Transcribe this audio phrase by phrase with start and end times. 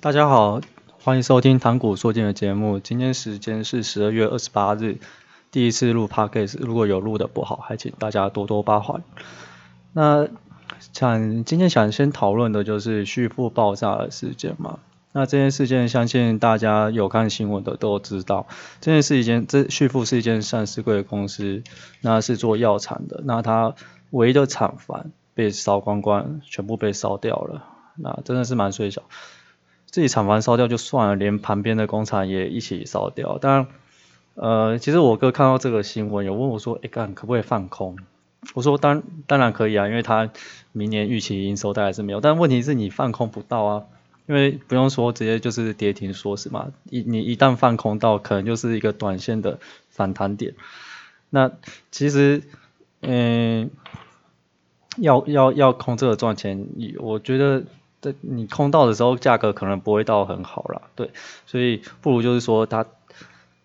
[0.00, 0.60] 大家好，
[1.02, 2.78] 欢迎收听谈股说金的节目。
[2.78, 4.98] 今天时间是十二月二十八日，
[5.50, 9.02] 第一次录 Podcast，如果有录的不好，还请大家多多包涵。
[9.94, 10.28] 那
[10.92, 14.78] 想今天想先讨论的就是旭富爆炸的事件嘛。
[15.12, 18.46] 那这件事件，相信大家有看新闻的都知道，
[18.82, 21.64] 这件是一件这旭富是一间上市贵的公司，
[22.02, 23.74] 那是做药厂的，那它
[24.10, 27.64] 唯一的厂房被烧光光，全部被烧掉了，
[27.96, 29.02] 那真的是蛮衰小。
[29.96, 33.38] 自己厂房烧掉就算了，连旁边的工厂也一起烧掉。
[33.38, 33.66] 当然，
[34.34, 37.96] 呃，其实我哥看到这个新闻，有问我说：“哎、欸，干可不可以放空？”
[38.52, 40.30] 我说：“当当然可以啊，因为他
[40.72, 42.20] 明年预期营收大概是没有。
[42.20, 43.84] 但问题是你放空不到啊，
[44.26, 46.72] 因为不用说，直接就是跌停说是嘛。
[46.90, 50.52] 一你一旦放空到，可能就是一个短线的反弹点。
[51.30, 51.52] 那
[51.90, 52.42] 其实，
[53.00, 53.70] 嗯，
[54.98, 56.66] 要要要空这个赚钱，
[56.98, 57.64] 我觉得。”
[58.20, 61.10] 你空到的时候，价格可能不会到很好啦，对，
[61.46, 62.86] 所以不如就是说，它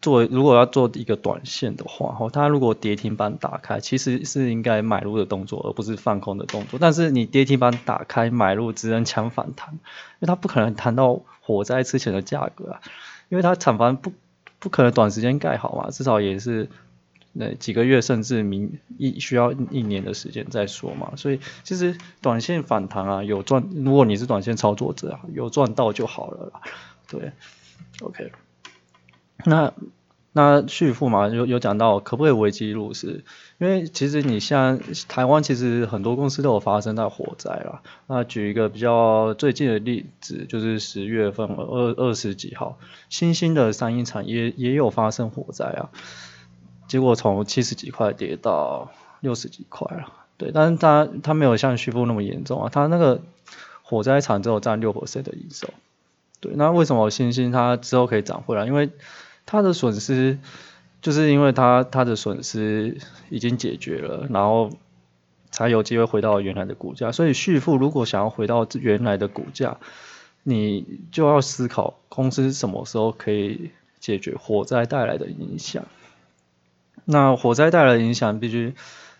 [0.00, 6.78] 做如果要做一个短线的话，哈，它如果跌停板打开，其实是应该买入的动作，而不是放空的动作。
[6.80, 9.78] 但是你跌停板打开买入，只能抢反弹，因
[10.20, 12.80] 为它不可能谈到火灾之前的价格啊，
[13.28, 14.12] 因为它厂房不
[14.58, 16.68] 不可能短时间盖好嘛，至少也是。
[17.32, 26.60] 那几个月甚至明一需要一年的时间再说嘛，所以其实短线反弹啊有赚，如果你是短线操作者啊，有赚到就好了啦，
[27.08, 27.30] 对
[28.00, 28.32] ，OK，
[29.44, 29.72] 那
[30.32, 33.24] 那续付嘛有有讲到可不可以危机入市，
[33.58, 45.90] 因为其实你像台湾其实很多公司都有发生到火灾啦，那举一个比较最近的例子就是十月份二二十几号，新兴的三英产业也有发生火灾啊。
[46.90, 53.22] 结果从七十几块跌到六十几块了，对，但是它它没有像旭富那么严重啊，它那个
[53.84, 55.68] 火灾场只有占六 percent 的营收，
[56.40, 58.66] 对，那为什么新兴它之后可以涨回来？
[58.66, 58.90] 因为
[59.46, 60.40] 它的损失
[61.00, 64.70] 就是因为它它的损失已经解决了，然后
[65.52, 67.12] 才有机会回到原来的股价。
[67.12, 69.78] 所以旭富如果想要回到原来的股价，
[70.42, 75.84] 你就要思考公司什么时候可以解决火灾带来的影响。
[77.04, 78.74] 那火灾带来的影响，必须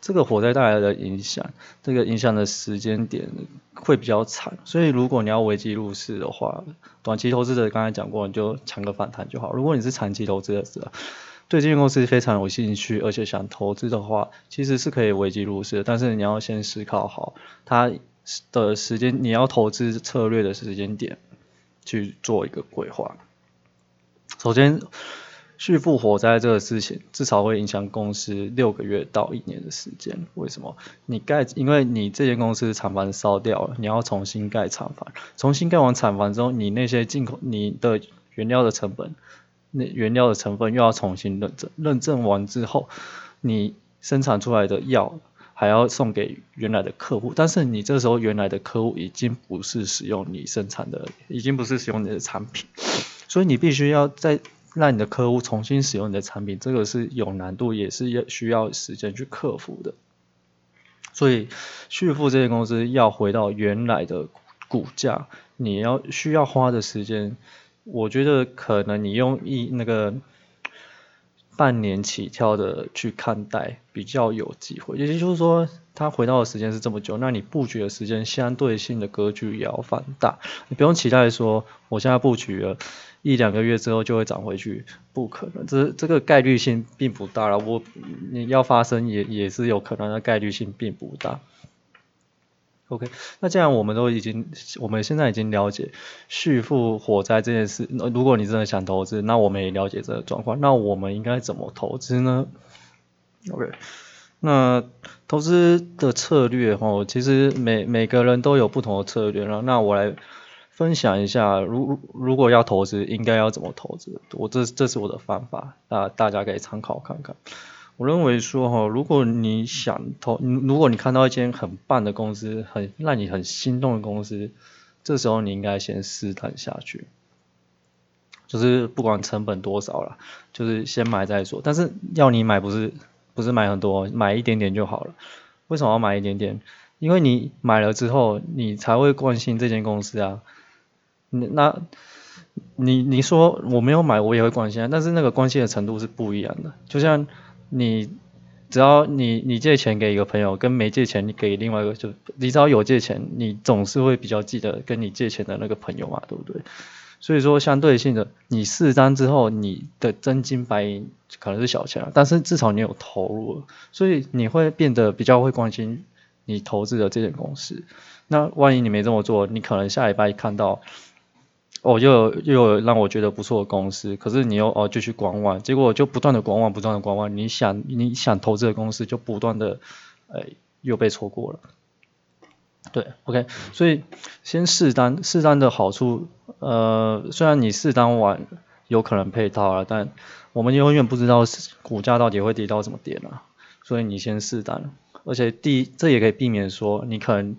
[0.00, 3.28] 这个火灾带来的影响，这个影响的时间点
[3.74, 6.62] 会比较长，所以如果你要危机入市的话，
[7.02, 9.52] 短期投资者刚才讲过，你就抢个反弹就好。
[9.52, 10.92] 如果你是长期投资者，
[11.48, 17.90] 对这间公司非常有兴趣，而且想投资的话，其实是可以危机入市，但是你要先思考好它
[18.52, 21.18] 的时间，你要投资策略的时间点
[21.84, 23.16] 去做一个规划。
[24.38, 24.80] 首先。
[25.58, 30.26] 续富火灾这个事情，至少会影响公司六个月到一年的时间。
[30.34, 30.76] 为什么？
[31.06, 35.12] 你盖，因为你这间公司厂房烧掉了，你要重新盖厂房。
[35.36, 38.00] 重新盖完厂房之后，你那些进口你的
[38.34, 39.14] 原料的成本，
[39.70, 41.70] 那原料的成分又要重新认证。
[41.76, 42.88] 认证完之后，
[43.40, 45.18] 你生产出来的药
[45.54, 47.32] 还要送给原来的客户。
[47.34, 52.66] 但是你这时候原来的客户已经不是使用你生产的，已经不是使用你的产品，
[53.26, 54.38] 所以你必须要在
[54.76, 59.94] 让你的客户重新使用你的产品，这个是有难度，也是要需要时间去克服的。
[61.14, 61.48] 所以，
[61.88, 64.28] 旭富这些公司要回到原来的
[64.68, 67.38] 股价，你要需要花的时间，
[67.84, 70.12] 我觉得可能你用一那个
[71.56, 74.98] 半年起跳的去看待比较有机会。
[74.98, 75.66] 也就是说，
[75.96, 80.38] 它回到的时间是这么久，那你布局的时间相对性的格局也要放大。
[80.68, 82.76] 你不用期待说，我现在布局了。
[83.22, 87.58] 一两个月之后就会涨回去，不可能，这这个概率性并不大了。
[87.58, 87.82] 我
[88.30, 91.40] 你要发生也也是有可能的，概率性并不大。
[92.86, 93.08] OK，
[93.40, 94.46] 那既然我们都已经，
[94.78, 95.90] 我们现在已经了解
[96.28, 102.46] 续付火灾这件事，如果你真的想投资，那我们也了解这个状况，那我们应该怎么投资呢
[103.50, 103.72] ？OK，
[104.40, 104.84] 那
[105.28, 110.14] 投资的策略哈，其实每每个人都有不同的策略，然后那我来。
[110.68, 114.20] 分享一下，如如果要投资，应该要怎么投资？
[114.32, 117.34] 我这这是我的方法，那大家可以参考看看。
[117.96, 124.50] 我认为说哈，如果你想投，如果你看到一间很棒的公司，很让你很心动的公司，
[125.02, 127.06] 这时候你应该先试探下去，
[128.46, 130.18] 就是不管成本多少了，
[130.52, 131.62] 就是先买再说。
[131.64, 132.92] 但是要你买不是
[133.36, 135.14] 不是买很多，买一点点就好了。
[135.68, 136.60] 为什么要买一点点？
[136.98, 140.40] 因为你买了之后，你才会关心这间公司啊。
[141.30, 141.82] 那，
[142.76, 146.72] 你你说我没有买，我也会关心啊，但是那个关心的程度是不一样的。
[146.88, 147.26] 就像
[147.68, 148.08] 你
[148.70, 156.62] 只要你你借钱给一个朋友，跟没借钱你给另外一个，就你只要有借钱，你总是会比较记得跟你借钱的那个朋友嘛，对不对？
[157.20, 166.04] 所以说相对性的，你释单之后，你的真金白银可能是小钱，但是至少你有投入了，所以你会变得比较会关心
[166.44, 167.84] 你投资的这间公司。
[168.28, 170.80] 那万一你没这么做，你可能下礼拜看到。
[171.82, 179.78] 哦，又有又有让我觉得不错的公司，可是你又哦就去观望，结果就不断的观望，不断的观望，你想你想投资的公司就不断的，
[180.26, 180.48] 哎，
[180.80, 181.60] 又被错过了。
[182.90, 184.02] 对，OK，所以
[184.42, 186.26] 先试单，试单的好处，
[186.58, 188.46] 呃，虽然你试单完
[188.88, 190.08] 有可能配套了，但
[190.52, 191.44] 我们永远不知道
[191.82, 193.42] 股价到底会跌到什么点啊，
[193.82, 194.90] 所以你先试单，
[195.24, 197.56] 而且第一，这也可以避免说你可能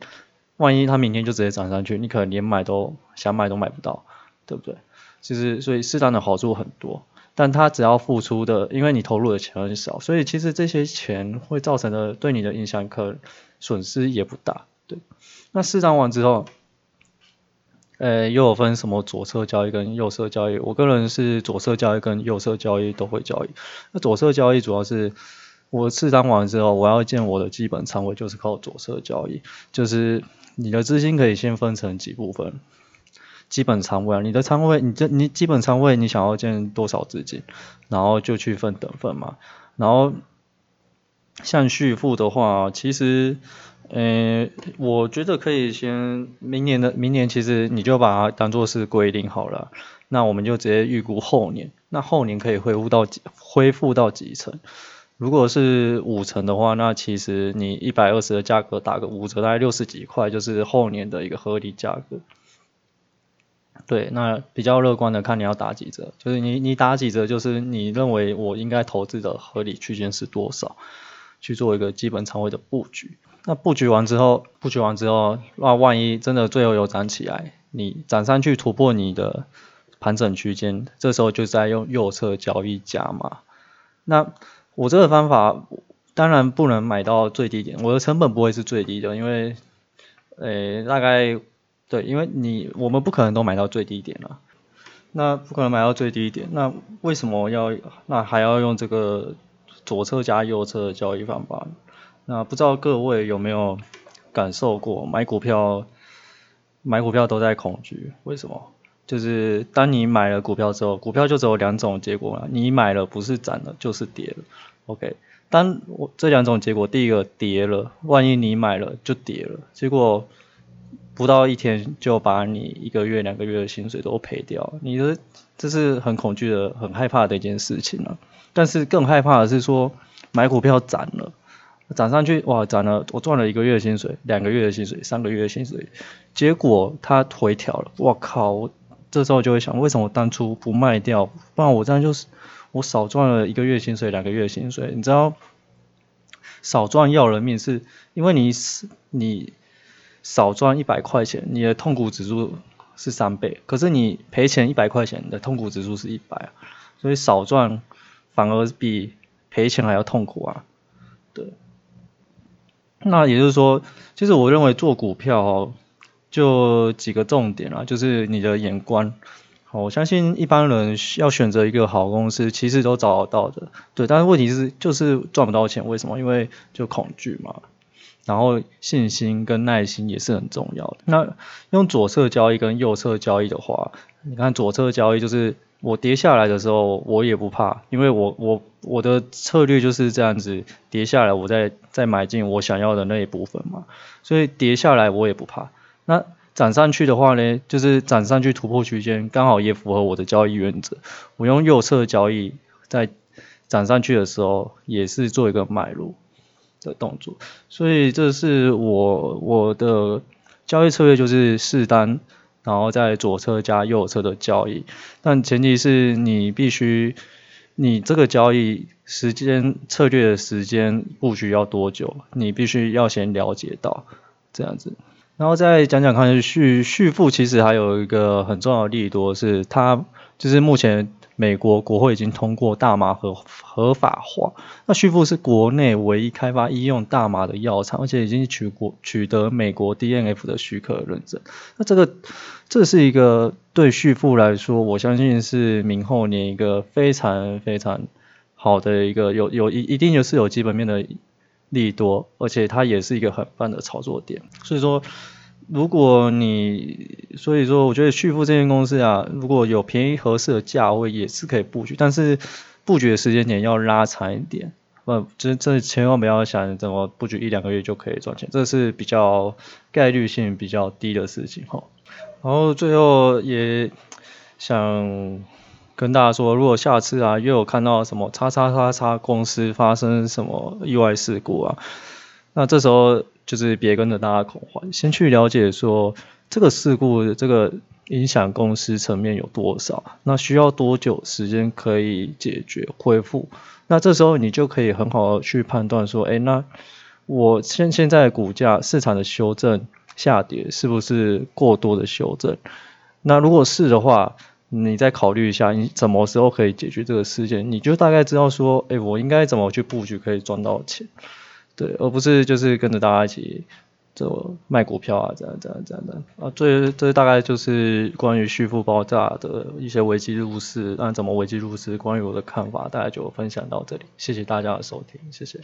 [0.57, 4.03] 万一它明天就直接涨上去，你可能连买都想买都买不到。
[4.49, 4.77] 对不对？
[5.19, 7.05] 其实所以适当的好处很多，
[7.35, 13.17] 但它只要付出的，因为你投入的钱很少，所以其实这些钱会造成的对你的影响可
[13.59, 14.63] 损失也不大。
[14.87, 14.99] 对，
[15.51, 16.45] 那适当完之后，
[17.97, 20.59] 呃，又有分什么左侧交易跟右侧交易？
[20.59, 23.49] 我个人是左侧交易跟右侧交易都会交易。
[23.91, 25.13] 那左侧交易主要是
[25.69, 29.41] 我适当完之后，我要建我的基本仓位，就是靠左侧交易，
[29.71, 30.23] 就是
[30.55, 32.59] 你的资金可以先分成几部分。
[33.49, 37.43] 基本仓位啊，你的仓位，你这你基本仓位，你想要建多少资金，
[37.87, 39.37] 然后就去分等份嘛。
[39.77, 40.11] 然后
[41.43, 43.37] 像续付的话，其实，
[43.89, 49.71] 呃，我觉得可以先明年的明年，其实你就把它当做是规定好了。
[50.09, 54.59] 那我们就直接预估后年，那后年可以恢复到几恢复到几成？
[55.17, 62.19] 如果是五成的话，那其实你一百二十的价格打个五折，大概六十几块，就是后年的一个合理价格。
[63.85, 70.75] 对，那比较乐观的看你要打几折，就是你你打几折，就是你认为我应该投资的合理区间是多少，
[71.41, 73.17] 去做一个基本仓位的布局。
[73.47, 79.45] 那布局完之后，布局完之后，那万一真的最后有涨起来，你涨上去突破你的
[80.01, 83.37] 盘整区间，这时候就在用右侧交易加码。
[84.03, 84.33] 那
[84.75, 85.63] 我这个方法
[86.13, 89.55] 当然不能买到最低点，我的成本不会是最低的，因为，
[90.39, 91.39] 诶，大概。
[91.89, 94.39] 对，因为你我们不可能都买到最低点了，
[95.13, 97.73] 那不可能买到最低点，那为什么要
[98.07, 99.35] 那还要用这个
[99.85, 101.65] 左侧加右侧的交易方法？
[102.29, 103.77] 那不知道各位有没有
[104.33, 105.87] 感受过买股票
[106.81, 108.11] 买股票都在恐惧？
[108.25, 108.71] 为什么？
[109.05, 114.43] 就是当你买了股票之后，股票就只有两种结果了，你买了不是涨了就是跌了。
[114.87, 115.15] OK，
[115.49, 120.27] 当我这两种结果，第一个跌了，万一你买了就跌了，结果。
[121.15, 125.17] 不到一天就把你一个月、两个月的薪水都赔掉，你的
[125.57, 128.19] 这是很恐惧的、很害怕的一件事情了。
[128.53, 129.91] 但是更害怕的是说，
[130.31, 131.33] 买股票涨了，
[131.95, 135.87] 涨上去哇，涨了，我赚了一个月的薪水、两个月的薪水、三个月的薪水，
[136.33, 138.51] 结果它回调了，我靠！
[138.51, 138.73] 我
[139.09, 141.25] 这时候就会想，为什么我当初不卖掉？
[141.55, 142.27] 不然我这样就是
[142.71, 144.93] 我少赚了一个月薪水、两个月薪水。
[144.95, 145.33] 你知道，
[146.61, 147.81] 少赚要人命，是
[148.13, 148.51] 因为你
[149.09, 149.53] 你。
[150.23, 152.55] 少赚一百块钱，你的痛苦指数
[152.97, 153.61] 是三倍。
[153.65, 156.49] 可是你赔钱一百块钱，你的痛苦指数是一百，
[156.99, 157.81] 所以少赚
[158.33, 159.13] 反而比
[159.49, 160.65] 赔钱还要痛苦啊。
[161.33, 161.53] 对。
[162.99, 163.81] 那也就是说，
[164.15, 165.73] 其实我认为做股票哦，
[166.31, 169.13] 就几个重点啊，就是你的眼光。
[169.71, 173.67] 我相信一般人要选择一个好公司，其实都找得到的。
[173.93, 176.17] 对，但是问题是就是赚不到钱，为什么？
[176.17, 177.61] 因为就恐惧嘛。
[178.27, 180.97] 然后信心跟耐心也是很重要的。
[181.05, 181.35] 那
[181.69, 193.85] 用左侧交易跟右侧交易的话，你看左侧交易就是我跌下来的时候我也不怕，因为我我我的策略就是这样子，跌下来我再再买进我想要的那一部分嘛，
[194.23, 195.69] 所以跌下来我也不怕。
[196.03, 200.97] 那涨上去的话呢，就是涨上去突破区间，刚好也符合我的交易原则。
[201.37, 202.55] 我用右侧交易
[202.89, 203.07] 在
[203.69, 206.15] 涨上去的时候也是做一个买入。
[206.81, 207.35] 的动作，
[207.69, 210.21] 所以这是我我的
[210.65, 212.19] 交易策略，就是试单，
[212.63, 214.85] 然后在左侧加右侧的交易，
[215.21, 217.15] 但前提是你必须，
[217.75, 224.05] 你这个交易时间策略的时间布局要多久，你必须要先了解到
[224.53, 224.93] 这样子，
[225.37, 230.05] 然后再讲讲看续续付，其实还有一个很重要的利多是它
[230.37, 231.11] 就是目前。
[231.39, 234.53] 美国国会已经通过大麻合合法化，
[234.87, 241.39] 那续付是国内唯一开发医用大麻的药厂，而且已经取国取得美国 DNF 的许可认证。
[241.77, 242.11] 那这个
[242.67, 248.07] 这是一个对续付来说，我相信是明后年一个非常非常
[248.55, 251.05] 好的一个有有一一定就是有基本面的
[251.69, 254.41] 利多，而且它也是一个很棒的操作点。
[254.63, 255.03] 所以说，
[255.67, 262.39] 如果你所以说，我觉得旭富这间公司啊，如果有便宜合适的价位，也是可以布局，但是
[262.85, 264.71] 布局的时间点要拉长一点。
[265.05, 269.55] 不，这这千万不要想怎么布局一两个月就可以赚钱，这是比较
[269.91, 271.83] 概率性比较低的事情哈。
[272.41, 273.91] 然后最后也
[274.57, 275.39] 想。
[275.99, 281.79] 跟大家说，如果下次啊又有看到什么叉叉叉叉公司发生什么意外事故啊，
[282.53, 286.13] 那这时候就是别跟着大家恐慌，先去了解说
[286.51, 287.73] 这个事故这个
[288.09, 293.49] 影响公司层面有多少，那需要多久时间可以解决恢复，
[293.87, 296.63] 那这时候你就可以很好的去判断说，哎，那
[297.25, 302.57] 我现现在股价市场的修正下跌是不是过多的修正？
[303.21, 304.35] 那如果是的话，
[304.69, 307.71] 你再考虑一下，你什么时候可以解决这个事件？
[307.71, 311.07] 你就大概知道说，哎，我应该怎么去布局可以赚到钱，
[311.77, 313.63] 对，而不是就是跟着大家一起
[314.15, 316.51] 就卖股票啊，这样这样这样的啊。
[316.55, 321.97] 这这大概就是关于虚富爆炸的一些危机入市，那怎么危机入市？
[321.97, 325.61] 关于我的看法，大概就分享到这里，谢谢大家的收听，谢谢。